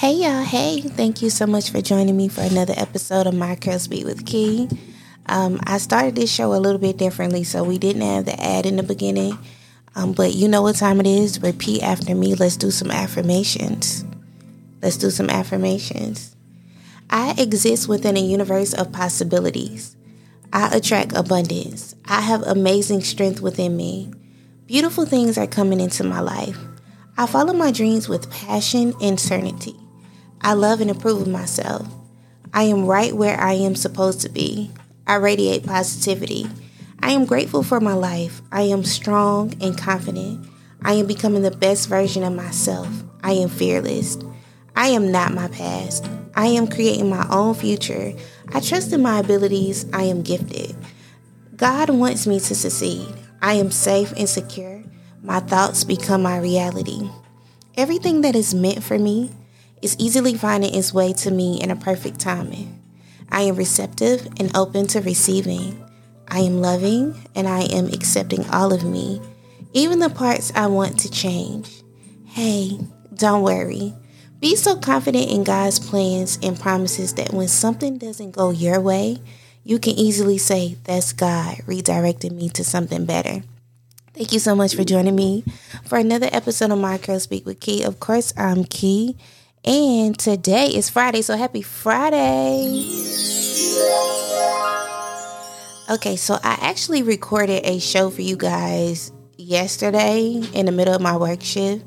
Hey 0.00 0.14
y'all, 0.14 0.42
hey, 0.42 0.80
thank 0.80 1.20
you 1.20 1.28
so 1.28 1.46
much 1.46 1.68
for 1.68 1.82
joining 1.82 2.16
me 2.16 2.28
for 2.28 2.40
another 2.40 2.72
episode 2.78 3.26
of 3.26 3.34
My 3.34 3.54
Curl 3.54 3.78
Speak 3.78 4.06
with 4.06 4.24
Key. 4.24 4.66
Um, 5.26 5.60
I 5.64 5.76
started 5.76 6.14
this 6.14 6.32
show 6.32 6.54
a 6.54 6.56
little 6.56 6.80
bit 6.80 6.96
differently, 6.96 7.44
so 7.44 7.62
we 7.62 7.76
didn't 7.76 8.00
have 8.00 8.24
the 8.24 8.42
ad 8.42 8.64
in 8.64 8.76
the 8.76 8.82
beginning. 8.82 9.36
Um, 9.94 10.14
but 10.14 10.32
you 10.32 10.48
know 10.48 10.62
what 10.62 10.76
time 10.76 11.00
it 11.00 11.06
is? 11.06 11.42
Repeat 11.42 11.82
after 11.82 12.14
me. 12.14 12.34
Let's 12.34 12.56
do 12.56 12.70
some 12.70 12.90
affirmations. 12.90 14.06
Let's 14.80 14.96
do 14.96 15.10
some 15.10 15.28
affirmations. 15.28 16.34
I 17.10 17.34
exist 17.36 17.86
within 17.86 18.16
a 18.16 18.20
universe 18.20 18.72
of 18.72 18.92
possibilities. 18.92 19.98
I 20.50 20.74
attract 20.74 21.12
abundance. 21.14 21.94
I 22.06 22.22
have 22.22 22.40
amazing 22.44 23.02
strength 23.02 23.42
within 23.42 23.76
me. 23.76 24.14
Beautiful 24.64 25.04
things 25.04 25.36
are 25.36 25.46
coming 25.46 25.78
into 25.78 26.04
my 26.04 26.20
life. 26.20 26.58
I 27.18 27.26
follow 27.26 27.52
my 27.52 27.70
dreams 27.70 28.08
with 28.08 28.30
passion 28.30 28.94
and 29.02 29.20
certainty. 29.20 29.76
I 30.42 30.54
love 30.54 30.80
and 30.80 30.90
approve 30.90 31.22
of 31.22 31.28
myself. 31.28 31.86
I 32.52 32.64
am 32.64 32.86
right 32.86 33.14
where 33.14 33.38
I 33.38 33.52
am 33.52 33.74
supposed 33.74 34.20
to 34.22 34.28
be. 34.28 34.70
I 35.06 35.16
radiate 35.16 35.66
positivity. 35.66 36.48
I 37.02 37.12
am 37.12 37.26
grateful 37.26 37.62
for 37.62 37.80
my 37.80 37.94
life. 37.94 38.42
I 38.50 38.62
am 38.62 38.84
strong 38.84 39.54
and 39.60 39.76
confident. 39.76 40.48
I 40.82 40.94
am 40.94 41.06
becoming 41.06 41.42
the 41.42 41.50
best 41.50 41.88
version 41.88 42.22
of 42.24 42.34
myself. 42.34 42.88
I 43.22 43.32
am 43.32 43.48
fearless. 43.48 44.16
I 44.74 44.88
am 44.88 45.12
not 45.12 45.34
my 45.34 45.48
past. 45.48 46.08
I 46.34 46.46
am 46.46 46.66
creating 46.66 47.10
my 47.10 47.26
own 47.30 47.54
future. 47.54 48.14
I 48.52 48.60
trust 48.60 48.92
in 48.92 49.02
my 49.02 49.18
abilities. 49.20 49.84
I 49.92 50.04
am 50.04 50.22
gifted. 50.22 50.74
God 51.56 51.90
wants 51.90 52.26
me 52.26 52.40
to 52.40 52.54
succeed. 52.54 53.06
I 53.42 53.54
am 53.54 53.70
safe 53.70 54.12
and 54.16 54.28
secure. 54.28 54.82
My 55.22 55.40
thoughts 55.40 55.84
become 55.84 56.22
my 56.22 56.38
reality. 56.38 57.10
Everything 57.76 58.22
that 58.22 58.34
is 58.34 58.54
meant 58.54 58.82
for 58.82 58.98
me 58.98 59.30
is 59.82 59.96
easily 59.98 60.34
finding 60.34 60.74
its 60.74 60.92
way 60.92 61.12
to 61.14 61.30
me 61.30 61.60
in 61.60 61.70
a 61.70 61.76
perfect 61.76 62.20
timing. 62.20 62.80
I 63.30 63.42
am 63.42 63.56
receptive 63.56 64.26
and 64.38 64.54
open 64.56 64.86
to 64.88 65.00
receiving. 65.00 65.84
I 66.28 66.40
am 66.40 66.60
loving 66.60 67.14
and 67.34 67.48
I 67.48 67.62
am 67.62 67.86
accepting 67.86 68.48
all 68.50 68.72
of 68.72 68.84
me, 68.84 69.20
even 69.72 69.98
the 69.98 70.10
parts 70.10 70.52
I 70.54 70.66
want 70.66 70.98
to 71.00 71.10
change. 71.10 71.82
Hey, 72.26 72.78
don't 73.14 73.42
worry. 73.42 73.94
Be 74.40 74.56
so 74.56 74.76
confident 74.76 75.30
in 75.30 75.44
God's 75.44 75.78
plans 75.78 76.38
and 76.42 76.58
promises 76.58 77.14
that 77.14 77.32
when 77.32 77.48
something 77.48 77.98
doesn't 77.98 78.30
go 78.30 78.50
your 78.50 78.80
way, 78.80 79.18
you 79.64 79.78
can 79.78 79.92
easily 79.92 80.38
say, 80.38 80.76
That's 80.84 81.12
God 81.12 81.58
redirecting 81.66 82.32
me 82.32 82.48
to 82.50 82.64
something 82.64 83.04
better. 83.04 83.42
Thank 84.14 84.32
you 84.32 84.38
so 84.38 84.54
much 84.54 84.74
for 84.74 84.84
joining 84.84 85.14
me 85.14 85.44
for 85.84 85.98
another 85.98 86.28
episode 86.32 86.70
of 86.70 86.78
My 86.78 86.98
Curl 86.98 87.20
Speak 87.20 87.44
with 87.44 87.60
Key. 87.60 87.82
Of 87.82 88.00
course, 88.00 88.32
I'm 88.36 88.64
Key, 88.64 89.16
and 89.64 90.18
today 90.18 90.66
is 90.66 90.88
Friday, 90.88 91.22
so 91.22 91.36
happy 91.36 91.62
Friday! 91.62 92.86
Okay, 95.90 96.16
so 96.16 96.34
I 96.42 96.58
actually 96.60 97.02
recorded 97.02 97.64
a 97.64 97.78
show 97.78 98.10
for 98.10 98.22
you 98.22 98.36
guys 98.36 99.12
yesterday 99.36 100.40
in 100.54 100.66
the 100.66 100.72
middle 100.72 100.94
of 100.94 101.00
my 101.00 101.16
work 101.16 101.42
shift, 101.42 101.84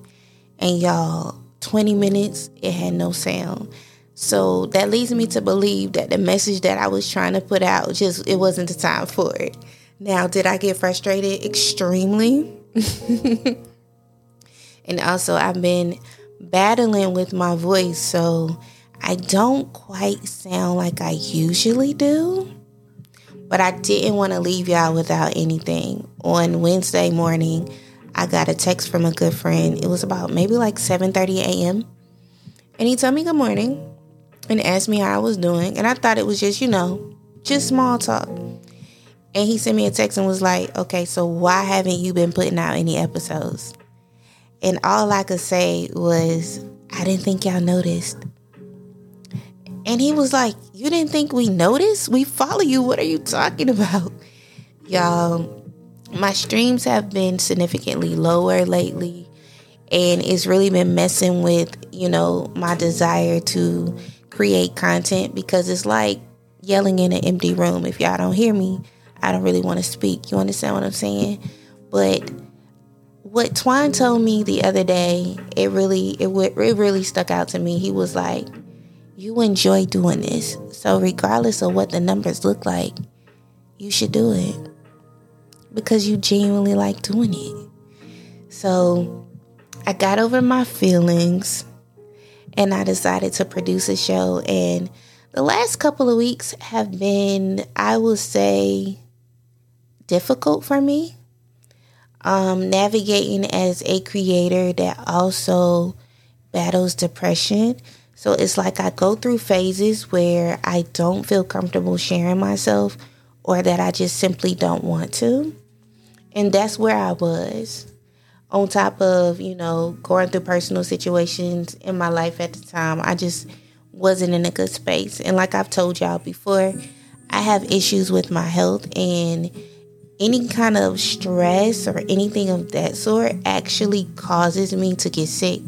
and 0.60 0.80
y'all, 0.80 1.42
20 1.62 1.96
minutes, 1.96 2.50
it 2.62 2.72
had 2.74 2.94
no 2.94 3.12
sound. 3.12 3.74
So 4.16 4.68
that 4.68 4.90
leads 4.90 5.14
me 5.14 5.26
to 5.28 5.42
believe 5.42 5.94
that 5.94 6.10
the 6.10 6.18
message 6.18 6.62
that 6.62 6.78
I 6.78 6.88
was 6.88 7.10
trying 7.10 7.34
to 7.34 7.42
put 7.42 7.64
out 7.64 7.94
just 7.94 8.28
it 8.28 8.36
wasn't 8.36 8.70
the 8.70 8.76
time 8.76 9.08
for 9.08 9.36
it. 9.36 9.58
Now, 10.00 10.28
did 10.28 10.46
I 10.46 10.58
get 10.58 10.78
frustrated? 10.78 11.44
Extremely. 11.44 12.56
and 14.86 15.00
also 15.00 15.36
I've 15.36 15.62
been 15.62 15.98
battling 16.49 17.13
with 17.13 17.33
my 17.33 17.55
voice, 17.55 17.99
so 17.99 18.59
I 19.02 19.16
don't 19.16 19.72
quite 19.73 20.27
sound 20.27 20.77
like 20.77 21.02
I 21.02 21.11
usually 21.11 21.94
do. 21.94 22.49
But 23.47 23.61
I 23.61 23.72
didn't 23.72 24.16
want 24.16 24.33
to 24.33 24.39
leave 24.39 24.67
y'all 24.67 24.93
without 24.93 25.33
anything. 25.36 26.09
On 26.23 26.61
Wednesday 26.61 27.11
morning, 27.11 27.70
I 28.15 28.26
got 28.26 28.48
a 28.48 28.55
text 28.55 28.89
from 28.89 29.05
a 29.05 29.11
good 29.11 29.33
friend. 29.33 29.83
It 29.83 29.87
was 29.87 30.03
about 30.03 30.32
maybe 30.32 30.53
like 30.53 30.76
7:30 30.76 31.39
a.m. 31.39 31.86
And 32.80 32.87
he 32.87 32.95
told 32.95 33.14
me 33.14 33.23
good 33.23 33.36
morning 33.36 33.93
and 34.49 34.61
asked 34.61 34.89
me 34.89 34.99
how 34.99 35.15
I 35.15 35.20
was 35.20 35.37
doing. 35.37 35.77
And 35.77 35.86
I 35.86 35.93
thought 35.93 36.17
it 36.17 36.26
was 36.26 36.39
just, 36.39 36.61
you 36.61 36.67
know, 36.67 37.15
just 37.43 37.67
small 37.67 37.99
talk. 37.99 38.27
And 38.27 39.48
he 39.48 39.58
sent 39.58 39.76
me 39.76 39.86
a 39.86 39.92
text 39.92 40.17
and 40.17 40.27
was 40.27 40.42
like, 40.42 40.76
okay, 40.77 41.05
so 41.05 41.26
why 41.26 41.64
haven't 41.64 41.99
you 41.99 42.14
been 42.14 42.32
putting 42.32 42.59
out 42.59 42.76
any 42.76 42.98
episodes? 42.98 43.73
And 44.64 44.80
all 44.84 45.12
I 45.12 45.24
could 45.24 45.42
say 45.42 45.90
was, 45.94 46.64
I 46.92 47.04
didn't 47.04 47.24
think 47.24 47.46
y'all 47.46 47.62
noticed. 47.62 48.18
And 49.86 50.00
he 50.00 50.14
was 50.14 50.32
like, 50.32 50.56
You 50.74 50.90
didn't 50.90 51.12
think 51.12 51.34
we 51.34 51.50
noticed? 51.50 52.10
We 52.10 52.24
follow 52.24 52.62
you. 52.62 52.82
What 52.82 53.00
are 53.00 53.04
you 53.04 53.20
talking 53.20 53.70
about? 53.70 54.12
Y'all, 54.88 55.70
my 56.12 56.34
streams 56.34 56.86
have 56.86 57.10
been 57.10 57.40
significantly 57.40 58.16
lower 58.16 58.66
lately. 58.66 59.28
And 59.92 60.22
it's 60.24 60.48
really 60.48 60.70
been 60.70 60.95
messing 60.95 61.42
with, 61.42 61.78
you 61.92 62.10
know, 62.10 62.52
my 62.56 62.76
desire 62.76 63.40
to 63.40 63.98
create 64.30 64.76
content 64.76 65.36
because 65.36 65.70
it's 65.70 65.86
like 65.86 66.20
yelling 66.62 67.00
in 67.00 67.12
an 67.12 67.24
empty 67.26 67.54
room. 67.54 67.86
If 67.86 68.00
y'all 68.00 68.18
don't 68.18 68.34
hear 68.34 68.54
me, 68.54 68.82
I 69.22 69.32
don't 69.32 69.44
really 69.44 69.62
want 69.62 69.78
to 69.78 69.84
speak. 69.84 70.32
You 70.32 70.38
understand 70.38 70.76
what 70.76 70.84
I'm 70.84 70.92
saying? 70.92 71.48
But 71.92 72.32
what 73.33 73.55
Twine 73.55 73.92
told 73.92 74.21
me 74.21 74.44
the 74.44 74.64
other 74.64 74.83
day, 74.83 75.36
it 75.58 75.71
really 75.71 76.11
it 76.20 76.27
it 76.27 76.77
really 76.77 77.02
stuck 77.02 77.32
out 77.32 77.48
to 77.48 77.58
me. 77.58 77.80
He 77.80 77.92
was 77.92 78.14
like, 78.14 78.45
"You 79.16 79.42
enjoy 79.42 79.86
doing 79.86 80.21
this, 80.21 80.55
so 80.71 80.99
regardless 80.99 81.64
of 81.64 81.73
what 81.73 81.89
the 81.89 81.99
numbers 81.99 82.45
look 82.45 82.64
like, 82.64 82.94
you 83.80 83.89
should 83.89 84.11
do 84.11 84.33
it 84.33 84.55
because 85.73 86.08
you 86.08 86.16
genuinely 86.16 86.76
like 86.76 87.02
doing 87.02 87.33
it." 87.33 87.70
So 88.49 89.26
I 89.88 89.94
got 89.94 90.20
over 90.20 90.39
my 90.39 90.64
feelings 90.64 91.65
and 92.55 92.71
I 92.71 92.83
decided 92.83 93.33
to 93.33 93.45
produce 93.45 93.89
a 93.89 93.95
show. 93.95 94.42
And 94.42 94.92
the 95.32 95.42
last 95.42 95.77
couple 95.77 96.08
of 96.08 96.17
weeks 96.17 96.54
have 96.61 97.00
been, 97.00 97.65
I 97.76 97.98
will 97.98 98.15
say, 98.15 99.00
difficult 100.05 100.64
for 100.64 100.80
me. 100.80 101.17
Um, 102.23 102.70
navigating 102.70 103.45
as 103.52 103.84
a 103.86 104.00
creator 104.00 104.72
that 104.73 104.98
also 105.08 105.95
battles 106.54 106.95
depression. 106.95 107.78
So 108.16 108.32
it's 108.32 108.58
like 108.58 108.80
I 108.80 108.92
go 108.92 109.16
through 109.16 109.39
phases 109.39 110.11
where 110.11 110.60
I 110.64 110.86
don't 110.94 111.26
feel 111.26 111.44
comfortable 111.44 111.98
sharing 111.98 112.39
myself 112.39 112.95
or 113.44 113.62
that 113.62 113.82
I 113.82 113.92
just 113.92 114.16
simply 114.16 114.56
don't 114.56 114.83
want 114.83 115.14
to. 115.16 115.54
And 116.32 116.54
that's 116.54 116.80
where 116.80 116.95
I 116.95 117.12
was 117.12 117.94
on 118.54 118.67
top 118.67 119.02
of, 119.02 119.42
you 119.42 119.56
know, 119.56 119.98
going 120.04 120.30
through 120.30 120.42
personal 120.42 120.83
situations 120.83 121.73
in 121.76 121.98
my 121.98 122.10
life 122.10 122.39
at 122.39 122.54
the 122.54 122.64
time, 122.66 123.02
I 123.04 123.16
just 123.16 123.50
wasn't 123.92 124.33
in 124.33 124.45
a 124.45 124.52
good 124.52 124.70
space. 124.70 125.20
And 125.20 125.36
like 125.36 125.56
I've 125.56 125.72
told 125.72 126.00
y'all 126.00 126.20
before, 126.20 126.73
I 127.32 127.42
have 127.42 127.72
issues 127.72 128.12
with 128.12 128.30
my 128.30 128.44
health 128.44 128.88
and 128.95 129.51
any 130.19 130.48
kind 130.48 130.78
of 130.78 131.00
stress 131.00 131.88
or 131.88 132.00
anything 132.10 132.50
of 132.50 132.72
that 132.72 132.96
sort 132.96 133.34
actually 133.46 134.06
causes 134.16 134.74
me 134.74 134.96
to 134.96 135.10
get 135.10 135.28
sick. 135.28 135.62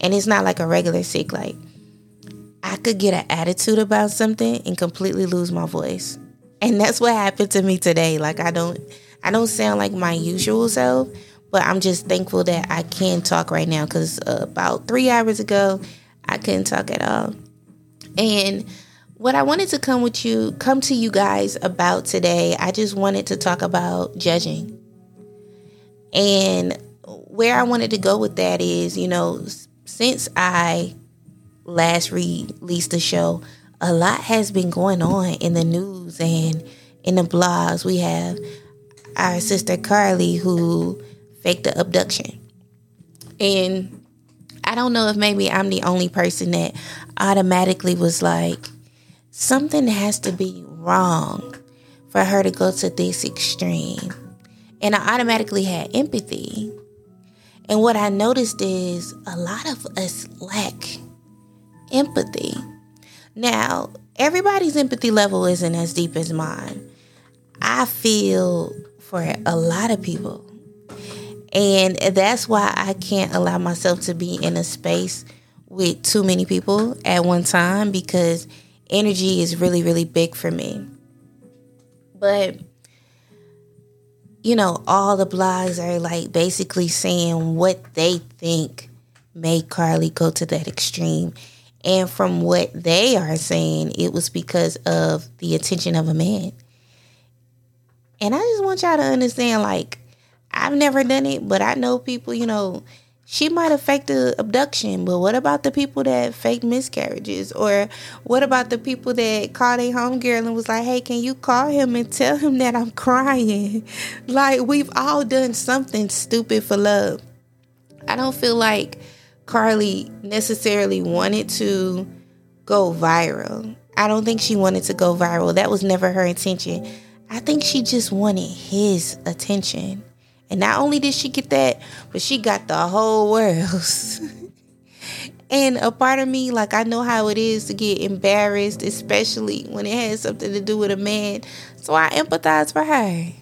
And 0.00 0.14
it's 0.14 0.26
not 0.26 0.44
like 0.44 0.60
a 0.60 0.66
regular 0.66 1.02
sick 1.02 1.32
like 1.32 1.56
I 2.62 2.76
could 2.76 2.98
get 2.98 3.14
an 3.14 3.26
attitude 3.30 3.78
about 3.78 4.10
something 4.10 4.62
and 4.66 4.76
completely 4.76 5.26
lose 5.26 5.52
my 5.52 5.66
voice. 5.66 6.18
And 6.60 6.80
that's 6.80 7.00
what 7.00 7.14
happened 7.14 7.52
to 7.52 7.62
me 7.62 7.78
today. 7.78 8.18
Like 8.18 8.40
I 8.40 8.50
don't 8.50 8.78
I 9.22 9.30
don't 9.30 9.46
sound 9.46 9.78
like 9.78 9.92
my 9.92 10.12
usual 10.12 10.68
self, 10.68 11.08
but 11.50 11.62
I'm 11.62 11.80
just 11.80 12.06
thankful 12.06 12.44
that 12.44 12.70
I 12.70 12.82
can 12.82 13.22
talk 13.22 13.50
right 13.50 13.68
now 13.68 13.84
because 13.84 14.20
uh, 14.20 14.40
about 14.42 14.86
three 14.86 15.10
hours 15.10 15.40
ago, 15.40 15.80
I 16.24 16.38
couldn't 16.38 16.64
talk 16.64 16.90
at 16.90 17.02
all. 17.02 17.34
And 18.16 18.66
what 19.18 19.34
I 19.34 19.42
wanted 19.42 19.68
to 19.70 19.80
come 19.80 20.02
with 20.02 20.24
you, 20.24 20.52
come 20.52 20.80
to 20.82 20.94
you 20.94 21.10
guys 21.10 21.58
about 21.60 22.04
today, 22.04 22.56
I 22.58 22.70
just 22.70 22.94
wanted 22.94 23.26
to 23.26 23.36
talk 23.36 23.62
about 23.62 24.16
judging. 24.16 24.80
And 26.12 26.78
where 27.04 27.58
I 27.58 27.64
wanted 27.64 27.90
to 27.90 27.98
go 27.98 28.16
with 28.16 28.36
that 28.36 28.60
is, 28.60 28.96
you 28.96 29.08
know, 29.08 29.44
since 29.84 30.28
I 30.36 30.94
last 31.64 32.12
released 32.12 32.92
the 32.92 33.00
show, 33.00 33.42
a 33.80 33.92
lot 33.92 34.20
has 34.20 34.52
been 34.52 34.70
going 34.70 35.02
on 35.02 35.34
in 35.34 35.52
the 35.52 35.64
news 35.64 36.20
and 36.20 36.64
in 37.02 37.16
the 37.16 37.22
blogs. 37.22 37.84
We 37.84 37.98
have 37.98 38.38
our 39.16 39.40
sister 39.40 39.76
Carlee 39.76 40.38
who 40.38 41.02
faked 41.42 41.64
the 41.64 41.78
abduction. 41.78 42.38
And 43.40 44.04
I 44.62 44.76
don't 44.76 44.92
know 44.92 45.08
if 45.08 45.16
maybe 45.16 45.50
I'm 45.50 45.70
the 45.70 45.82
only 45.82 46.08
person 46.08 46.52
that 46.52 46.76
automatically 47.18 47.96
was 47.96 48.22
like, 48.22 48.68
something 49.38 49.86
has 49.86 50.18
to 50.18 50.32
be 50.32 50.64
wrong 50.66 51.54
for 52.08 52.24
her 52.24 52.42
to 52.42 52.50
go 52.50 52.72
to 52.72 52.90
this 52.90 53.24
extreme. 53.24 54.12
And 54.82 54.96
I 54.96 55.14
automatically 55.14 55.62
had 55.62 55.94
empathy. 55.94 56.72
And 57.68 57.80
what 57.80 57.94
I 57.94 58.08
noticed 58.08 58.60
is 58.60 59.14
a 59.28 59.36
lot 59.36 59.70
of 59.70 59.86
us 59.96 60.26
lack 60.40 60.74
empathy. 61.92 62.52
Now, 63.36 63.90
everybody's 64.16 64.76
empathy 64.76 65.12
level 65.12 65.46
isn't 65.46 65.74
as 65.74 65.94
deep 65.94 66.16
as 66.16 66.32
mine. 66.32 66.90
I 67.62 67.84
feel 67.84 68.72
for 68.98 69.22
a 69.46 69.56
lot 69.56 69.92
of 69.92 70.02
people. 70.02 70.44
And 71.52 71.94
that's 71.96 72.48
why 72.48 72.74
I 72.76 72.94
can't 72.94 73.32
allow 73.32 73.58
myself 73.58 74.00
to 74.02 74.14
be 74.14 74.34
in 74.42 74.56
a 74.56 74.64
space 74.64 75.24
with 75.68 76.02
too 76.02 76.24
many 76.24 76.44
people 76.44 76.96
at 77.04 77.24
one 77.24 77.44
time 77.44 77.92
because 77.92 78.48
energy 78.90 79.42
is 79.42 79.56
really, 79.56 79.82
really 79.82 80.04
big 80.04 80.34
for 80.34 80.50
me. 80.50 80.86
But, 82.14 82.58
you 84.42 84.56
know, 84.56 84.82
all 84.86 85.16
the 85.16 85.26
blogs 85.26 85.82
are 85.82 85.98
like 85.98 86.32
basically 86.32 86.88
saying 86.88 87.54
what 87.54 87.94
they 87.94 88.18
think 88.38 88.90
made 89.34 89.68
Carlee 89.68 90.12
go 90.12 90.30
to 90.30 90.46
that 90.46 90.66
extreme. 90.66 91.34
And 91.84 92.10
from 92.10 92.42
what 92.42 92.72
they 92.72 93.16
are 93.16 93.36
saying, 93.36 93.92
it 93.92 94.12
was 94.12 94.28
because 94.28 94.76
of 94.84 95.28
the 95.38 95.54
attention 95.54 95.94
of 95.94 96.08
a 96.08 96.14
man. 96.14 96.52
And 98.20 98.34
I 98.34 98.38
just 98.38 98.64
want 98.64 98.82
y'all 98.82 98.96
to 98.96 99.02
understand 99.02 99.62
like, 99.62 99.98
I've 100.50 100.72
never 100.74 101.04
done 101.04 101.24
it, 101.24 101.46
but 101.46 101.62
I 101.62 101.74
know 101.74 101.98
people, 101.98 102.34
you 102.34 102.46
know, 102.46 102.82
she 103.30 103.50
might 103.50 103.70
have 103.70 103.82
faked 103.82 104.08
an 104.08 104.32
abduction, 104.38 105.04
but 105.04 105.18
what 105.18 105.34
about 105.34 105.62
the 105.62 105.70
people 105.70 106.02
that 106.02 106.32
faked 106.32 106.64
miscarriages? 106.64 107.52
Or 107.52 107.86
what 108.24 108.42
about 108.42 108.70
the 108.70 108.78
people 108.78 109.12
that 109.12 109.52
called 109.52 109.80
a 109.80 109.92
homegirl 109.92 110.38
and 110.38 110.54
was 110.54 110.66
like, 110.66 110.82
hey, 110.82 111.02
can 111.02 111.18
you 111.18 111.34
call 111.34 111.68
him 111.68 111.94
and 111.94 112.10
tell 112.10 112.38
him 112.38 112.56
that 112.56 112.74
I'm 112.74 112.90
crying? 112.90 113.86
Like, 114.26 114.62
we've 114.62 114.88
all 114.96 115.26
done 115.26 115.52
something 115.52 116.08
stupid 116.08 116.64
for 116.64 116.78
love. 116.78 117.20
I 118.06 118.16
don't 118.16 118.34
feel 118.34 118.56
like 118.56 118.98
Carlee 119.44 120.08
necessarily 120.22 121.02
wanted 121.02 121.50
to 121.50 122.06
go 122.64 122.94
viral. 122.94 123.76
I 123.94 124.08
don't 124.08 124.24
think 124.24 124.40
she 124.40 124.56
wanted 124.56 124.84
to 124.84 124.94
go 124.94 125.14
viral. 125.14 125.54
That 125.54 125.70
was 125.70 125.82
never 125.82 126.10
her 126.12 126.24
intention. 126.24 126.88
I 127.28 127.40
think 127.40 127.62
she 127.62 127.82
just 127.82 128.10
wanted 128.10 128.48
his 128.48 129.18
attention. 129.26 130.02
And 130.50 130.60
not 130.60 130.78
only 130.78 130.98
did 130.98 131.14
she 131.14 131.28
get 131.28 131.50
that, 131.50 131.80
but 132.10 132.22
she 132.22 132.38
got 132.38 132.68
the 132.68 132.76
whole 132.76 133.30
world. 133.30 133.82
and 135.50 135.76
a 135.76 135.90
part 135.90 136.18
of 136.18 136.28
me, 136.28 136.50
like, 136.50 136.72
I 136.72 136.84
know 136.84 137.02
how 137.02 137.28
it 137.28 137.38
is 137.38 137.66
to 137.66 137.74
get 137.74 137.98
embarrassed, 137.98 138.82
especially 138.82 139.64
when 139.64 139.86
it 139.86 139.94
has 139.94 140.20
something 140.20 140.52
to 140.52 140.60
do 140.60 140.78
with 140.78 140.90
a 140.90 140.96
man. 140.96 141.42
So 141.76 141.94
I 141.94 142.08
empathize 142.10 142.72
for 142.72 142.84
her. 142.84 143.32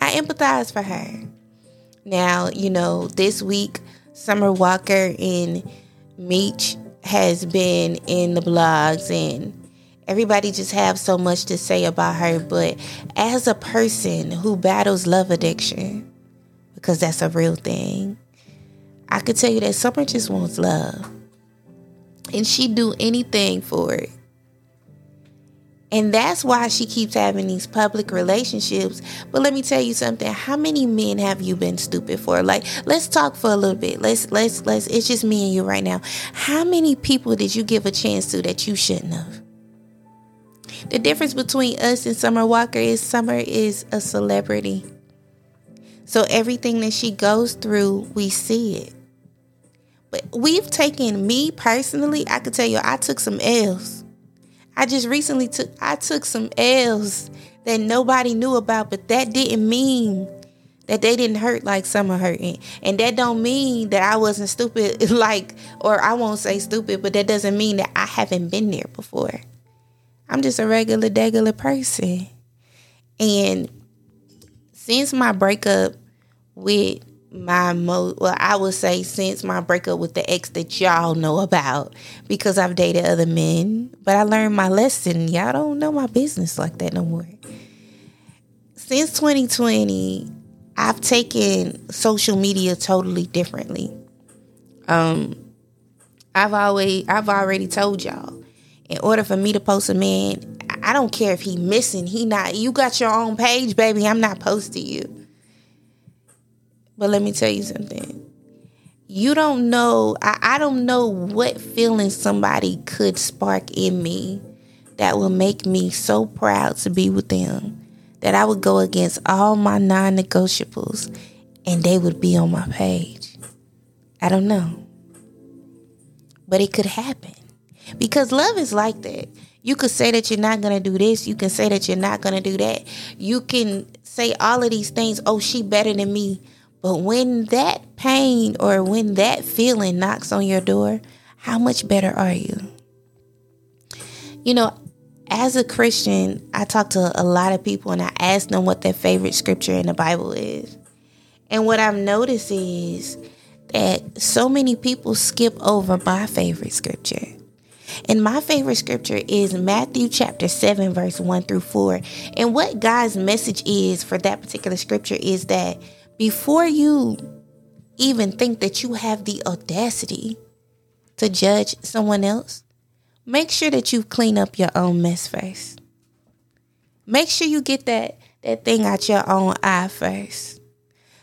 I 0.00 0.10
empathize 0.12 0.72
for 0.72 0.82
her. 0.82 1.28
Now, 2.04 2.48
you 2.48 2.70
know, 2.70 3.08
this 3.08 3.42
week, 3.42 3.80
Summer 4.12 4.52
Walker 4.52 5.14
and 5.18 5.68
Meech 6.16 6.76
has 7.04 7.44
been 7.44 7.96
in 8.06 8.34
the 8.34 8.40
blogs 8.40 9.10
and 9.10 9.52
everybody 10.08 10.50
just 10.50 10.72
have 10.72 10.98
so 10.98 11.18
much 11.18 11.44
to 11.44 11.58
say 11.58 11.84
about 11.84 12.14
her 12.14 12.38
but 12.38 12.78
as 13.16 13.46
a 13.46 13.54
person 13.54 14.30
who 14.30 14.56
battles 14.56 15.06
love 15.06 15.30
addiction 15.30 16.10
because 16.84 17.00
that's 17.00 17.22
a 17.22 17.30
real 17.30 17.54
thing. 17.54 18.18
I 19.08 19.20
could 19.20 19.36
tell 19.36 19.50
you 19.50 19.60
that 19.60 19.74
Summer 19.74 20.04
just 20.04 20.28
wants 20.28 20.58
love. 20.58 21.10
And 22.34 22.46
she'd 22.46 22.74
do 22.74 22.94
anything 23.00 23.62
for 23.62 23.94
it. 23.94 24.10
And 25.90 26.12
that's 26.12 26.44
why 26.44 26.68
she 26.68 26.84
keeps 26.84 27.14
having 27.14 27.46
these 27.46 27.66
public 27.66 28.10
relationships. 28.10 29.00
But 29.30 29.40
let 29.40 29.54
me 29.54 29.62
tell 29.62 29.80
you 29.80 29.94
something. 29.94 30.30
How 30.30 30.58
many 30.58 30.84
men 30.84 31.16
have 31.16 31.40
you 31.40 31.56
been 31.56 31.78
stupid 31.78 32.20
for? 32.20 32.42
Like, 32.42 32.64
let's 32.84 33.08
talk 33.08 33.34
for 33.34 33.48
a 33.50 33.56
little 33.56 33.78
bit. 33.78 34.02
Let's 34.02 34.30
let's 34.30 34.66
let's 34.66 34.86
it's 34.88 35.08
just 35.08 35.24
me 35.24 35.46
and 35.46 35.54
you 35.54 35.62
right 35.62 35.82
now. 35.82 36.02
How 36.34 36.64
many 36.64 36.96
people 36.96 37.34
did 37.34 37.54
you 37.54 37.62
give 37.62 37.86
a 37.86 37.90
chance 37.90 38.26
to 38.32 38.42
that 38.42 38.66
you 38.66 38.76
shouldn't 38.76 39.14
have? 39.14 39.40
The 40.90 40.98
difference 40.98 41.32
between 41.32 41.78
us 41.78 42.04
and 42.04 42.14
Summer 42.14 42.44
Walker 42.44 42.78
is 42.78 43.00
Summer 43.00 43.38
is 43.38 43.86
a 43.90 44.02
celebrity. 44.02 44.84
So 46.04 46.24
everything 46.28 46.80
that 46.80 46.92
she 46.92 47.10
goes 47.10 47.54
through, 47.54 48.10
we 48.14 48.28
see 48.28 48.76
it. 48.76 48.94
But 50.10 50.24
we've 50.32 50.70
taken 50.70 51.26
me 51.26 51.50
personally, 51.50 52.24
I 52.28 52.38
could 52.38 52.54
tell 52.54 52.66
you 52.66 52.78
I 52.82 52.96
took 52.96 53.18
some 53.18 53.40
L's. 53.40 54.04
I 54.76 54.86
just 54.86 55.06
recently 55.08 55.48
took 55.48 55.70
I 55.80 55.96
took 55.96 56.24
some 56.24 56.50
L's 56.56 57.30
that 57.64 57.80
nobody 57.80 58.34
knew 58.34 58.56
about, 58.56 58.90
but 58.90 59.08
that 59.08 59.32
didn't 59.32 59.68
mean 59.68 60.28
that 60.86 61.00
they 61.00 61.16
didn't 61.16 61.36
hurt 61.36 61.64
like 61.64 61.86
some 61.86 62.10
are 62.10 62.18
hurting. 62.18 62.58
And 62.82 62.98
that 63.00 63.16
don't 63.16 63.42
mean 63.42 63.90
that 63.90 64.02
I 64.02 64.16
wasn't 64.16 64.50
stupid 64.50 65.10
like 65.10 65.54
or 65.80 66.00
I 66.00 66.12
won't 66.12 66.38
say 66.38 66.58
stupid, 66.58 67.02
but 67.02 67.12
that 67.14 67.26
doesn't 67.26 67.56
mean 67.56 67.78
that 67.78 67.90
I 67.96 68.06
haven't 68.06 68.50
been 68.50 68.70
there 68.70 68.86
before. 68.92 69.40
I'm 70.28 70.42
just 70.42 70.58
a 70.58 70.66
regular 70.66 71.08
degular 71.08 71.56
person. 71.56 72.28
And 73.18 73.70
since 74.84 75.14
my 75.14 75.32
breakup 75.32 75.94
with 76.54 76.98
my 77.32 77.72
mo 77.72 78.12
well 78.18 78.34
I 78.36 78.54
would 78.56 78.74
say 78.74 79.02
since 79.02 79.42
my 79.42 79.60
breakup 79.60 79.98
with 79.98 80.12
the 80.12 80.30
ex 80.30 80.50
that 80.50 80.78
y'all 80.78 81.14
know 81.14 81.38
about 81.38 81.94
because 82.28 82.58
I've 82.58 82.74
dated 82.74 83.06
other 83.06 83.24
men, 83.24 83.96
but 84.02 84.14
I 84.14 84.24
learned 84.24 84.54
my 84.54 84.68
lesson. 84.68 85.28
Y'all 85.28 85.52
don't 85.52 85.78
know 85.78 85.90
my 85.90 86.06
business 86.06 86.58
like 86.58 86.76
that 86.78 86.92
no 86.92 87.02
more. 87.02 87.26
Since 88.74 89.18
2020, 89.18 90.30
I've 90.76 91.00
taken 91.00 91.90
social 91.90 92.36
media 92.36 92.76
totally 92.76 93.24
differently. 93.24 93.90
Um 94.86 95.34
I've 96.34 96.52
always 96.52 97.08
I've 97.08 97.30
already 97.30 97.68
told 97.68 98.04
y'all 98.04 98.44
in 98.90 98.98
order 98.98 99.24
for 99.24 99.36
me 99.38 99.54
to 99.54 99.60
post 99.60 99.88
a 99.88 99.94
man 99.94 100.58
I 100.84 100.92
don't 100.92 101.10
care 101.10 101.32
if 101.32 101.40
he 101.40 101.56
missing, 101.56 102.06
he 102.06 102.26
not. 102.26 102.54
You 102.54 102.70
got 102.70 103.00
your 103.00 103.12
own 103.12 103.36
page, 103.36 103.74
baby. 103.74 104.06
I'm 104.06 104.20
not 104.20 104.40
posting 104.40 104.86
you. 104.86 105.26
But 106.98 107.10
let 107.10 107.22
me 107.22 107.32
tell 107.32 107.50
you 107.50 107.62
something. 107.62 108.30
You 109.06 109.34
don't 109.34 109.70
know. 109.70 110.16
I, 110.20 110.38
I 110.42 110.58
don't 110.58 110.86
know 110.86 111.06
what 111.06 111.60
feelings 111.60 112.16
somebody 112.16 112.82
could 112.84 113.18
spark 113.18 113.70
in 113.76 114.02
me 114.02 114.42
that 114.96 115.16
will 115.16 115.30
make 115.30 115.66
me 115.66 115.90
so 115.90 116.26
proud 116.26 116.76
to 116.78 116.90
be 116.90 117.10
with 117.10 117.28
them 117.28 117.86
that 118.20 118.34
I 118.34 118.44
would 118.44 118.60
go 118.60 118.78
against 118.78 119.18
all 119.26 119.56
my 119.56 119.78
non-negotiables 119.78 121.16
and 121.66 121.82
they 121.82 121.98
would 121.98 122.20
be 122.20 122.36
on 122.36 122.50
my 122.50 122.66
page. 122.68 123.36
I 124.20 124.28
don't 124.28 124.46
know. 124.46 124.86
But 126.46 126.60
it 126.60 126.72
could 126.72 126.86
happen. 126.86 127.34
Because 127.98 128.32
love 128.32 128.56
is 128.58 128.72
like 128.72 129.02
that. 129.02 129.28
You 129.66 129.76
could 129.76 129.90
say 129.90 130.10
that 130.10 130.30
you're 130.30 130.38
not 130.38 130.60
going 130.60 130.74
to 130.74 130.90
do 130.90 130.98
this. 130.98 131.26
You 131.26 131.34
can 131.34 131.48
say 131.48 131.70
that 131.70 131.88
you're 131.88 131.96
not 131.96 132.20
going 132.20 132.34
to 132.34 132.42
do 132.42 132.58
that. 132.58 132.84
You 133.16 133.40
can 133.40 133.86
say 134.02 134.34
all 134.34 134.62
of 134.62 134.70
these 134.70 134.90
things. 134.90 135.22
Oh, 135.24 135.38
she 135.38 135.62
better 135.62 135.94
than 135.94 136.12
me. 136.12 136.42
But 136.82 136.98
when 136.98 137.46
that 137.46 137.96
pain 137.96 138.56
or 138.60 138.84
when 138.84 139.14
that 139.14 139.42
feeling 139.42 139.98
knocks 139.98 140.32
on 140.32 140.44
your 140.46 140.60
door, 140.60 141.00
how 141.38 141.58
much 141.58 141.88
better 141.88 142.10
are 142.10 142.34
you? 142.34 142.58
You 144.44 144.52
know, 144.52 144.78
as 145.30 145.56
a 145.56 145.64
Christian, 145.64 146.46
I 146.52 146.66
talk 146.66 146.90
to 146.90 147.10
a 147.14 147.24
lot 147.24 147.54
of 147.54 147.64
people 147.64 147.92
and 147.92 148.02
I 148.02 148.12
ask 148.18 148.50
them 148.50 148.66
what 148.66 148.82
their 148.82 148.92
favorite 148.92 149.34
scripture 149.34 149.72
in 149.72 149.86
the 149.86 149.94
Bible 149.94 150.32
is. 150.32 150.76
And 151.48 151.64
what 151.64 151.80
I've 151.80 151.96
noticed 151.96 152.50
is 152.50 153.16
that 153.68 154.20
so 154.20 154.50
many 154.50 154.76
people 154.76 155.14
skip 155.14 155.56
over 155.62 155.96
my 156.04 156.26
favorite 156.26 156.74
scripture. 156.74 157.28
And 158.08 158.22
my 158.22 158.40
favorite 158.40 158.76
scripture 158.76 159.20
is 159.28 159.54
Matthew 159.54 160.08
chapter 160.08 160.48
7, 160.48 160.92
verse 160.92 161.20
1 161.20 161.42
through 161.42 161.60
4. 161.60 162.00
And 162.36 162.54
what 162.54 162.80
God's 162.80 163.16
message 163.16 163.62
is 163.66 164.04
for 164.04 164.18
that 164.18 164.40
particular 164.40 164.76
scripture 164.76 165.16
is 165.18 165.46
that 165.46 165.80
before 166.18 166.66
you 166.66 167.16
even 167.96 168.32
think 168.32 168.60
that 168.60 168.82
you 168.82 168.94
have 168.94 169.24
the 169.24 169.42
audacity 169.46 170.36
to 171.16 171.28
judge 171.28 171.76
someone 171.82 172.24
else, 172.24 172.64
make 173.24 173.50
sure 173.50 173.70
that 173.70 173.92
you 173.92 174.02
clean 174.02 174.38
up 174.38 174.58
your 174.58 174.70
own 174.74 175.00
mess 175.02 175.26
first. 175.26 175.80
Make 177.06 177.28
sure 177.28 177.46
you 177.46 177.62
get 177.62 177.86
that, 177.86 178.18
that 178.42 178.64
thing 178.64 178.84
out 178.84 179.08
your 179.08 179.28
own 179.28 179.54
eye 179.62 179.88
first. 179.88 180.60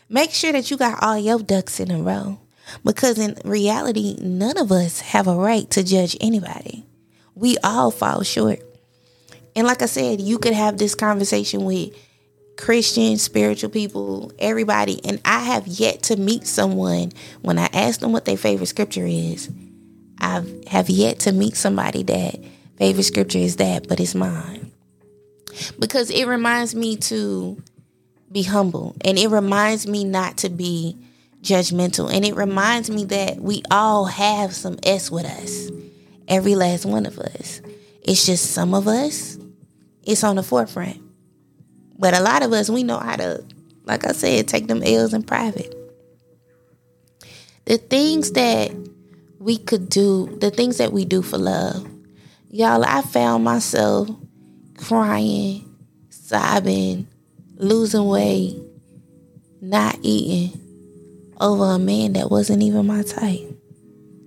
Make 0.08 0.30
sure 0.30 0.52
that 0.52 0.70
you 0.70 0.76
got 0.76 1.02
all 1.02 1.18
your 1.18 1.38
ducks 1.40 1.80
in 1.80 1.90
a 1.90 1.98
row. 2.02 2.41
Because 2.84 3.18
in 3.18 3.36
reality, 3.44 4.16
none 4.20 4.58
of 4.58 4.72
us 4.72 5.00
have 5.00 5.26
a 5.26 5.34
right 5.34 5.68
to 5.70 5.82
judge 5.82 6.16
anybody. 6.20 6.84
We 7.34 7.56
all 7.58 7.90
fall 7.90 8.22
short. 8.22 8.60
And 9.54 9.66
like 9.66 9.82
I 9.82 9.86
said, 9.86 10.20
you 10.20 10.38
could 10.38 10.54
have 10.54 10.78
this 10.78 10.94
conversation 10.94 11.64
with 11.64 11.94
Christian, 12.56 13.16
spiritual 13.16 13.70
people, 13.70 14.32
everybody. 14.38 15.00
And 15.04 15.20
I 15.24 15.40
have 15.40 15.66
yet 15.66 16.04
to 16.04 16.16
meet 16.16 16.46
someone 16.46 17.12
when 17.40 17.58
I 17.58 17.68
ask 17.72 18.00
them 18.00 18.12
what 18.12 18.24
their 18.24 18.36
favorite 18.36 18.66
scripture 18.66 19.06
is. 19.06 19.50
I 20.20 20.44
have 20.68 20.88
yet 20.88 21.20
to 21.20 21.32
meet 21.32 21.56
somebody 21.56 22.02
that 22.04 22.36
favorite 22.76 23.02
scripture 23.04 23.38
is 23.38 23.56
that, 23.56 23.88
but 23.88 24.00
it's 24.00 24.14
mine. 24.14 24.70
Because 25.78 26.10
it 26.10 26.26
reminds 26.26 26.74
me 26.74 26.96
to 26.96 27.60
be 28.30 28.42
humble 28.42 28.96
and 29.04 29.18
it 29.18 29.28
reminds 29.28 29.86
me 29.86 30.04
not 30.04 30.38
to 30.38 30.48
be 30.48 30.96
judgmental. 31.42 32.12
And 32.12 32.24
it 32.24 32.34
reminds 32.34 32.88
me 32.88 33.04
that 33.06 33.38
we 33.38 33.62
all 33.70 34.06
have 34.06 34.54
some 34.54 34.78
S 34.82 35.10
with 35.10 35.26
us. 35.26 35.70
Every 36.28 36.54
last 36.54 36.86
one 36.86 37.04
of 37.04 37.18
us. 37.18 37.60
It's 38.02 38.24
just 38.24 38.52
some 38.52 38.74
of 38.74 38.88
us, 38.88 39.38
it's 40.04 40.24
on 40.24 40.36
the 40.36 40.42
forefront. 40.42 41.00
But 41.98 42.14
a 42.14 42.20
lot 42.20 42.42
of 42.42 42.52
us, 42.52 42.70
we 42.70 42.82
know 42.82 42.98
how 42.98 43.16
to, 43.16 43.44
like 43.84 44.06
I 44.06 44.12
said, 44.12 44.48
take 44.48 44.66
them 44.66 44.82
L's 44.82 45.14
in 45.14 45.22
private. 45.22 45.74
The 47.66 47.78
things 47.78 48.32
that 48.32 48.72
we 49.38 49.58
could 49.58 49.88
do, 49.88 50.36
the 50.40 50.50
things 50.50 50.78
that 50.78 50.92
we 50.92 51.04
do 51.04 51.22
for 51.22 51.38
love. 51.38 51.88
Y'all, 52.50 52.84
I 52.84 53.02
found 53.02 53.44
myself 53.44 54.08
crying, 54.76 55.76
sobbing, 56.10 57.06
losing 57.56 58.06
weight, 58.06 58.56
not 59.60 59.96
eating 60.02 60.61
over 61.42 61.64
a 61.64 61.78
man 61.78 62.14
that 62.14 62.30
wasn't 62.30 62.62
even 62.62 62.86
my 62.86 63.02
type. 63.02 63.58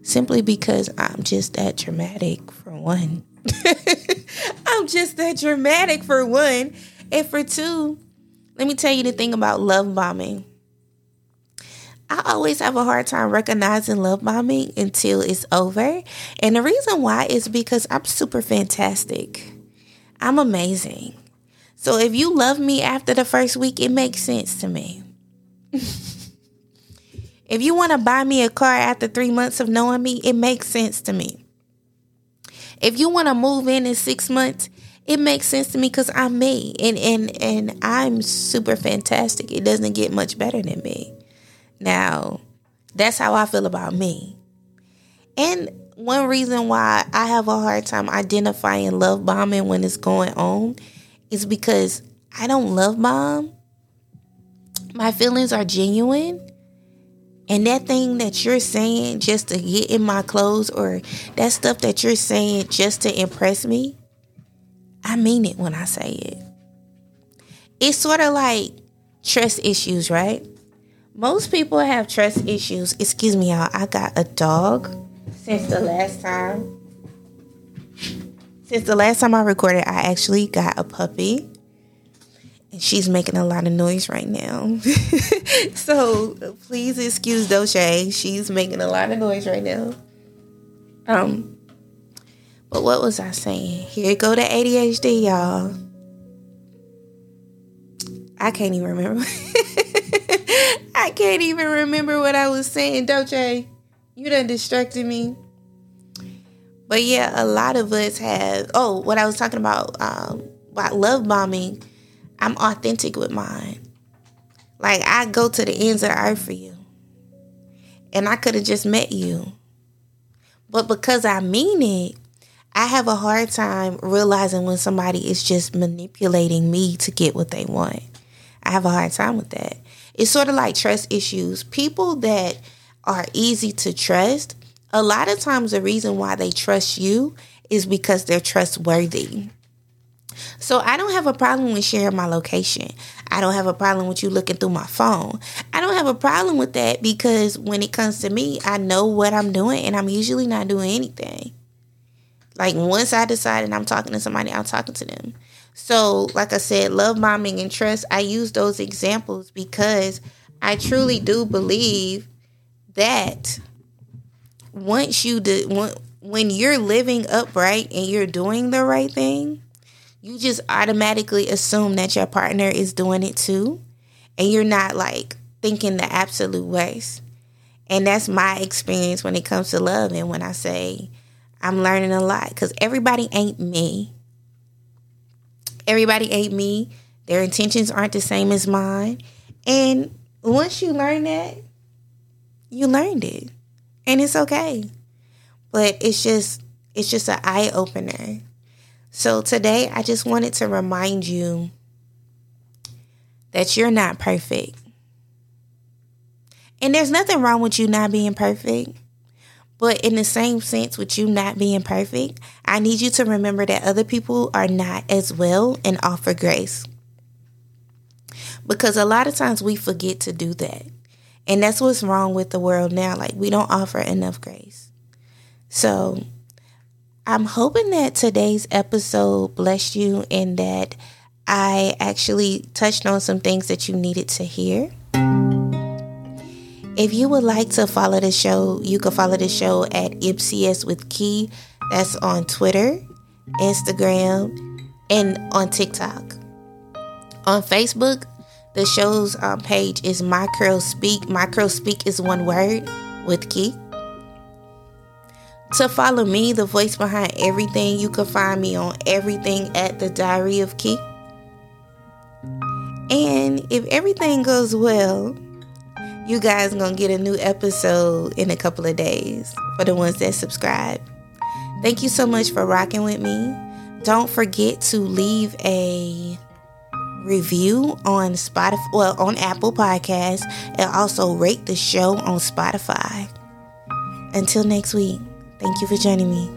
Simply 0.03 0.41
because 0.41 0.89
I'm 0.97 1.23
just 1.23 1.53
that 1.53 1.77
dramatic, 1.77 2.51
for 2.51 2.71
one. 2.71 3.23
I'm 4.67 4.85
just 4.87 5.17
that 5.17 5.37
dramatic, 5.37 6.03
for 6.03 6.25
one. 6.25 6.75
And 7.11 7.25
for 7.25 7.43
two, 7.43 7.97
let 8.55 8.67
me 8.67 8.75
tell 8.75 8.93
you 8.93 9.03
the 9.03 9.11
thing 9.11 9.33
about 9.33 9.61
love 9.61 9.95
bombing. 9.95 10.45
I 12.09 12.21
always 12.25 12.59
have 12.59 12.75
a 12.75 12.83
hard 12.83 13.07
time 13.07 13.31
recognizing 13.31 13.97
love 13.97 14.23
bombing 14.23 14.71
until 14.77 15.21
it's 15.21 15.45
over. 15.51 16.03
And 16.39 16.55
the 16.55 16.61
reason 16.61 17.01
why 17.01 17.25
is 17.25 17.47
because 17.47 17.87
I'm 17.89 18.05
super 18.05 18.41
fantastic. 18.41 19.51
I'm 20.21 20.37
amazing. 20.37 21.15
So 21.75 21.97
if 21.97 22.13
you 22.13 22.35
love 22.35 22.59
me 22.59 22.81
after 22.81 23.13
the 23.13 23.25
first 23.25 23.57
week, 23.57 23.79
it 23.79 23.89
makes 23.89 24.21
sense 24.21 24.59
to 24.61 24.67
me. 24.67 25.03
if 27.45 27.61
you 27.61 27.75
want 27.75 27.91
to 27.91 27.97
buy 27.97 28.23
me 28.23 28.43
a 28.43 28.49
car 28.49 28.73
after 28.73 29.07
three 29.07 29.31
months 29.31 29.59
of 29.59 29.69
knowing 29.69 30.01
me, 30.01 30.21
it 30.23 30.33
makes 30.33 30.67
sense 30.67 31.01
to 31.01 31.13
me. 31.13 31.45
If 32.81 32.99
you 32.99 33.09
want 33.09 33.27
to 33.27 33.35
move 33.35 33.67
in 33.67 33.85
in 33.85 33.95
six 33.95 34.29
months, 34.29 34.69
it 35.05 35.19
makes 35.19 35.47
sense 35.47 35.67
to 35.69 35.77
me 35.77 35.87
because 35.87 36.09
I'm 36.13 36.39
me 36.39 36.73
and, 36.79 36.97
and 36.97 37.41
and 37.41 37.77
I'm 37.83 38.21
super 38.21 38.75
fantastic. 38.75 39.51
It 39.51 39.63
doesn't 39.63 39.93
get 39.93 40.11
much 40.11 40.37
better 40.37 40.61
than 40.61 40.81
me. 40.81 41.13
Now, 41.79 42.41
that's 42.95 43.17
how 43.17 43.33
I 43.35 43.45
feel 43.45 43.65
about 43.65 43.93
me. 43.93 44.37
And 45.37 45.69
one 45.95 46.27
reason 46.27 46.67
why 46.67 47.05
I 47.13 47.27
have 47.27 47.47
a 47.47 47.59
hard 47.59 47.85
time 47.85 48.09
identifying 48.09 48.99
love 48.99 49.25
bombing 49.25 49.67
when 49.67 49.83
it's 49.83 49.97
going 49.97 50.33
on 50.33 50.75
is 51.29 51.45
because 51.45 52.01
I 52.37 52.47
don't 52.47 52.75
love 52.75 53.01
bomb. 53.01 53.53
My 54.93 55.11
feelings 55.11 55.53
are 55.53 55.65
genuine. 55.65 56.41
And 57.47 57.67
that 57.67 57.85
thing 57.85 58.17
that 58.17 58.43
you're 58.43 58.59
saying 58.59 59.19
just 59.19 59.49
to 59.49 59.59
get 59.59 59.91
in 59.91 60.01
my 60.01 60.23
clothes 60.23 60.69
or 60.69 61.01
that 61.35 61.51
stuff 61.51 61.79
that 61.79 62.03
you're 62.03 62.15
saying 62.15 62.69
just 62.69 63.01
to 63.01 63.21
impress 63.21 63.65
me, 63.65 63.97
I 65.03 65.15
mean 65.15 65.45
it 65.45 65.57
when 65.57 65.75
I 65.75 65.85
say 65.85 66.11
it. 66.11 66.37
It's 67.79 67.97
sort 67.97 68.19
of 68.19 68.33
like 68.33 68.71
trust 69.23 69.59
issues, 69.63 70.09
right? 70.09 70.45
Most 71.13 71.51
people 71.51 71.79
have 71.79 72.07
trust 72.07 72.47
issues. 72.47 72.93
Excuse 72.93 73.35
me, 73.35 73.51
y'all. 73.51 73.69
I 73.73 73.85
got 73.85 74.17
a 74.17 74.23
dog 74.23 74.89
since 75.31 75.67
the 75.67 75.79
last 75.79 76.21
time. 76.21 76.81
Since 78.63 78.85
the 78.85 78.95
last 78.95 79.19
time 79.19 79.35
I 79.35 79.41
recorded, 79.41 79.83
I 79.87 80.09
actually 80.09 80.47
got 80.47 80.77
a 80.77 80.83
puppy. 80.83 81.47
She's 82.79 83.07
making 83.09 83.37
a 83.37 83.45
lot 83.45 83.67
of 83.67 83.73
noise 83.73 84.09
right 84.09 84.27
now. 84.27 84.77
so 85.75 86.35
please 86.67 86.97
excuse 86.97 87.47
Doche. 87.47 88.13
She's 88.13 88.49
making 88.49 88.81
a 88.81 88.87
lot 88.87 89.11
of 89.11 89.19
noise 89.19 89.47
right 89.47 89.63
now. 89.63 89.93
Um, 91.07 91.57
but 92.69 92.83
what 92.83 93.01
was 93.01 93.19
I 93.19 93.31
saying? 93.31 93.87
Here 93.87 94.15
go 94.15 94.35
to 94.35 94.41
ADHD, 94.41 95.23
y'all. 95.23 95.73
I 98.39 98.51
can't 98.51 98.73
even 98.73 98.89
remember. 98.89 99.23
I 100.95 101.11
can't 101.11 101.41
even 101.41 101.67
remember 101.67 102.19
what 102.19 102.35
I 102.35 102.49
was 102.49 102.67
saying, 102.67 103.07
Doche. 103.07 103.67
You 104.15 104.29
done 104.29 104.47
distracted 104.47 105.05
me. 105.05 105.35
But 106.87 107.03
yeah, 107.03 107.31
a 107.35 107.45
lot 107.45 107.75
of 107.75 107.91
us 107.91 108.17
have. 108.17 108.71
Oh, 108.73 108.99
what 109.01 109.17
I 109.17 109.25
was 109.25 109.37
talking 109.37 109.59
about 109.59 109.99
um, 110.01 110.43
about 110.71 110.95
love 110.95 111.27
bombing. 111.27 111.81
I'm 112.39 112.55
authentic 112.57 113.15
with 113.15 113.31
mine. 113.31 113.79
Like 114.79 115.01
I 115.05 115.25
go 115.25 115.49
to 115.49 115.65
the 115.65 115.73
ends 115.73 116.03
of 116.03 116.09
the 116.09 116.19
earth 116.19 116.45
for 116.45 116.51
you, 116.51 116.75
and 118.13 118.27
I 118.27 118.35
could 118.35 118.55
have 118.55 118.63
just 118.63 118.85
met 118.85 119.11
you, 119.11 119.53
but 120.69 120.87
because 120.87 121.25
I 121.25 121.39
mean 121.39 121.81
it, 121.81 122.17
I 122.73 122.87
have 122.87 123.07
a 123.07 123.15
hard 123.15 123.51
time 123.51 123.97
realizing 124.03 124.63
when 124.63 124.77
somebody 124.77 125.29
is 125.29 125.43
just 125.43 125.73
manipulating 125.73 126.69
me 126.69 126.97
to 126.97 127.11
get 127.11 127.33
what 127.33 127.51
they 127.51 127.63
want. 127.63 128.03
I 128.63 128.71
have 128.71 128.85
a 128.85 128.89
hard 128.89 129.13
time 129.13 129.37
with 129.37 129.49
that. 129.51 129.77
It's 130.13 130.31
sort 130.31 130.49
of 130.49 130.55
like 130.55 130.75
trust 130.75 131.13
issues. 131.13 131.63
People 131.63 132.17
that 132.17 132.59
are 133.05 133.25
easy 133.33 133.71
to 133.71 133.93
trust, 133.93 134.55
a 134.91 135.01
lot 135.01 135.31
of 135.31 135.39
times 135.39 135.71
the 135.71 135.81
reason 135.81 136.17
why 136.17 136.35
they 136.35 136.49
trust 136.49 136.97
you 136.97 137.35
is 137.69 137.85
because 137.85 138.25
they're 138.25 138.39
trustworthy. 138.41 139.49
So 140.59 140.79
I 140.79 140.97
don't 140.97 141.11
have 141.11 141.27
a 141.27 141.33
problem 141.33 141.73
with 141.73 141.83
sharing 141.83 142.15
my 142.15 142.25
location. 142.25 142.89
I 143.29 143.41
don't 143.41 143.53
have 143.53 143.67
a 143.67 143.73
problem 143.73 144.07
with 144.07 144.23
you 144.23 144.29
looking 144.29 144.57
through 144.57 144.69
my 144.69 144.85
phone. 144.85 145.39
I 145.73 145.81
don't 145.81 145.95
have 145.95 146.07
a 146.07 146.15
problem 146.15 146.57
with 146.57 146.73
that 146.73 147.01
because 147.01 147.57
when 147.57 147.81
it 147.81 147.91
comes 147.91 148.21
to 148.21 148.29
me, 148.29 148.59
I 148.65 148.77
know 148.77 149.05
what 149.05 149.33
I'm 149.33 149.51
doing 149.51 149.85
and 149.85 149.95
I'm 149.95 150.09
usually 150.09 150.47
not 150.47 150.67
doing 150.67 150.91
anything. 150.91 151.53
Like 152.57 152.75
once 152.75 153.13
I 153.13 153.25
decide 153.25 153.63
and 153.63 153.75
I'm 153.75 153.85
talking 153.85 154.13
to 154.13 154.19
somebody, 154.19 154.51
I'm 154.51 154.63
talking 154.63 154.95
to 154.95 155.05
them. 155.05 155.33
So, 155.73 156.29
like 156.33 156.53
I 156.53 156.57
said, 156.57 156.93
love 156.93 157.19
bombing 157.19 157.59
and 157.59 157.69
trust, 157.69 158.05
I 158.09 158.21
use 158.21 158.53
those 158.53 158.79
examples 158.79 159.51
because 159.51 160.21
I 160.61 160.77
truly 160.77 161.19
do 161.19 161.45
believe 161.45 162.29
that 162.93 163.59
once 164.71 165.25
you 165.25 165.41
do 165.41 165.91
when 166.21 166.49
you're 166.49 166.77
living 166.77 167.25
upright 167.29 167.91
and 167.93 168.05
you're 168.05 168.25
doing 168.25 168.71
the 168.71 168.83
right 168.83 169.11
thing, 169.11 169.61
you 170.25 170.39
just 170.39 170.59
automatically 170.69 171.49
assume 171.49 171.93
that 171.93 172.15
your 172.15 172.25
partner 172.25 172.67
is 172.67 172.93
doing 172.93 173.21
it 173.21 173.37
too. 173.37 173.79
And 174.39 174.51
you're 174.51 174.63
not 174.63 174.95
like 174.95 175.37
thinking 175.61 175.97
the 175.97 176.11
absolute 176.11 176.65
worst. 176.65 177.21
And 177.85 178.07
that's 178.07 178.27
my 178.27 178.57
experience 178.57 179.23
when 179.23 179.35
it 179.35 179.45
comes 179.45 179.69
to 179.69 179.79
love. 179.79 180.13
And 180.13 180.27
when 180.27 180.41
I 180.41 180.51
say 180.53 181.11
I'm 181.61 181.83
learning 181.83 182.11
a 182.11 182.21
lot, 182.21 182.49
because 182.49 182.73
everybody 182.81 183.29
ain't 183.31 183.59
me. 183.59 184.13
Everybody 185.85 186.31
ain't 186.31 186.53
me. 186.53 186.89
Their 187.27 187.43
intentions 187.43 187.91
aren't 187.91 188.13
the 188.13 188.19
same 188.19 188.51
as 188.51 188.65
mine. 188.65 189.21
And 189.67 190.17
once 190.41 190.81
you 190.81 190.91
learn 190.91 191.25
that, 191.25 191.55
you 192.71 192.87
learned 192.87 193.23
it. 193.23 193.51
And 194.07 194.19
it's 194.19 194.35
okay. 194.35 194.89
But 195.71 195.97
it's 196.01 196.23
just 196.23 196.63
it's 196.95 197.11
just 197.11 197.29
an 197.29 197.41
eye 197.43 197.69
opener. 197.75 198.41
So 199.17 199.41
today 199.41 199.89
I 199.89 200.03
just 200.03 200.25
wanted 200.25 200.55
to 200.55 200.67
remind 200.67 201.25
you 201.25 201.71
that 203.51 203.77
you're 203.77 203.89
not 203.89 204.19
perfect. 204.19 204.77
And 206.81 206.93
there's 206.93 207.11
nothing 207.11 207.41
wrong 207.41 207.61
with 207.61 207.79
you 207.79 207.87
not 207.87 208.11
being 208.11 208.33
perfect. 208.33 208.89
But 209.77 210.01
in 210.01 210.15
the 210.15 210.25
same 210.25 210.59
sense, 210.59 210.97
with 210.97 211.17
you 211.17 211.27
not 211.27 211.57
being 211.57 211.81
perfect, 211.81 212.41
I 212.65 212.79
need 212.79 212.99
you 212.99 213.09
to 213.11 213.23
remember 213.23 213.65
that 213.65 213.85
other 213.85 214.03
people 214.03 214.49
are 214.53 214.67
not 214.67 215.09
as 215.09 215.31
well 215.31 215.79
and 215.85 215.97
offer 216.03 216.33
grace. 216.33 216.85
Because 218.67 218.97
a 218.97 219.05
lot 219.05 219.27
of 219.27 219.35
times 219.35 219.63
we 219.63 219.77
forget 219.77 220.19
to 220.21 220.33
do 220.33 220.53
that. 220.55 220.87
And 221.47 221.63
that's 221.63 221.79
what's 221.79 222.03
wrong 222.03 222.33
with 222.33 222.49
the 222.49 222.59
world 222.59 222.91
now. 222.91 223.15
Like, 223.15 223.31
we 223.33 223.49
don't 223.49 223.71
offer 223.71 223.99
enough 223.99 224.41
grace. 224.41 224.91
So, 225.69 226.25
I'm 227.27 227.45
hoping 227.45 227.89
that 227.89 228.13
today's 228.13 228.67
episode 228.69 229.55
blessed 229.55 229.95
you 229.95 230.25
and 230.29 230.57
that 230.57 230.95
I 231.47 231.95
actually 231.99 232.65
touched 232.75 233.07
on 233.07 233.19
some 233.19 233.39
things 233.39 233.67
that 233.67 233.89
you 233.89 233.95
needed 233.95 234.27
to 234.29 234.43
hear. 234.43 234.91
If 236.95 237.15
you 237.15 237.27
would 237.27 237.43
like 237.43 237.69
to 237.71 237.87
follow 237.87 238.19
the 238.19 238.31
show, 238.31 238.79
you 238.83 238.99
can 238.99 239.11
follow 239.11 239.37
the 239.37 239.49
show 239.49 239.85
at 239.85 240.11
MCS 240.21 240.85
with 240.85 241.09
Key. 241.09 241.49
That's 241.89 242.15
on 242.17 242.45
Twitter, 242.45 242.99
Instagram, 243.59 244.87
and 245.09 245.39
on 245.51 245.71
TikTok. 245.71 246.35
On 247.47 247.63
Facebook, 247.63 248.25
the 248.75 248.85
show's 248.85 249.35
um, 249.41 249.61
page 249.61 250.05
is 250.05 250.21
My 250.21 250.45
Curl 250.59 250.79
Speak. 250.79 251.27
My 251.27 251.47
Curl 251.47 251.69
Speak 251.69 252.05
is 252.05 252.21
one 252.21 252.45
word 252.45 252.87
with 253.25 253.49
Key. 253.49 253.73
To 255.77 255.89
follow 255.89 256.23
me, 256.23 256.53
the 256.53 256.65
voice 256.65 256.95
behind 256.95 257.33
everything, 257.37 257.99
you 257.99 258.09
can 258.09 258.23
find 258.23 258.61
me 258.61 258.77
on 258.77 258.95
everything 259.05 259.75
at 259.75 259.99
the 259.99 260.09
Diary 260.09 260.61
of 260.61 260.77
Key. 260.77 260.97
And 263.09 263.67
if 263.69 263.85
everything 263.87 264.41
goes 264.41 264.73
well, 264.73 265.35
you 266.27 266.39
guys 266.39 266.73
gonna 266.73 266.95
get 266.95 267.11
a 267.11 267.17
new 267.17 267.35
episode 267.39 268.39
in 268.39 268.51
a 268.51 268.55
couple 268.55 268.85
of 268.85 268.95
days 268.95 269.53
for 269.75 269.83
the 269.83 269.93
ones 269.93 270.17
that 270.19 270.33
subscribe. 270.33 271.01
Thank 271.81 272.01
you 272.01 272.07
so 272.07 272.25
much 272.25 272.51
for 272.51 272.65
rocking 272.65 273.03
with 273.03 273.19
me. 273.19 273.53
Don't 274.03 274.29
forget 274.29 274.79
to 274.81 274.99
leave 274.99 275.57
a 275.65 276.39
review 277.25 277.99
on 278.05 278.31
Spotify, 278.31 278.93
well, 278.93 279.21
on 279.21 279.35
Apple 279.39 279.73
Podcasts, 279.73 280.45
and 280.77 280.89
also 280.95 281.33
rate 281.33 281.65
the 281.65 281.75
show 281.75 282.15
on 282.15 282.39
Spotify. 282.39 283.27
Until 284.33 284.63
next 284.63 284.93
week, 284.93 285.19
thank 285.65 285.81
you 285.81 285.87
for 285.87 285.97
joining 285.97 286.29
me. 286.29 286.54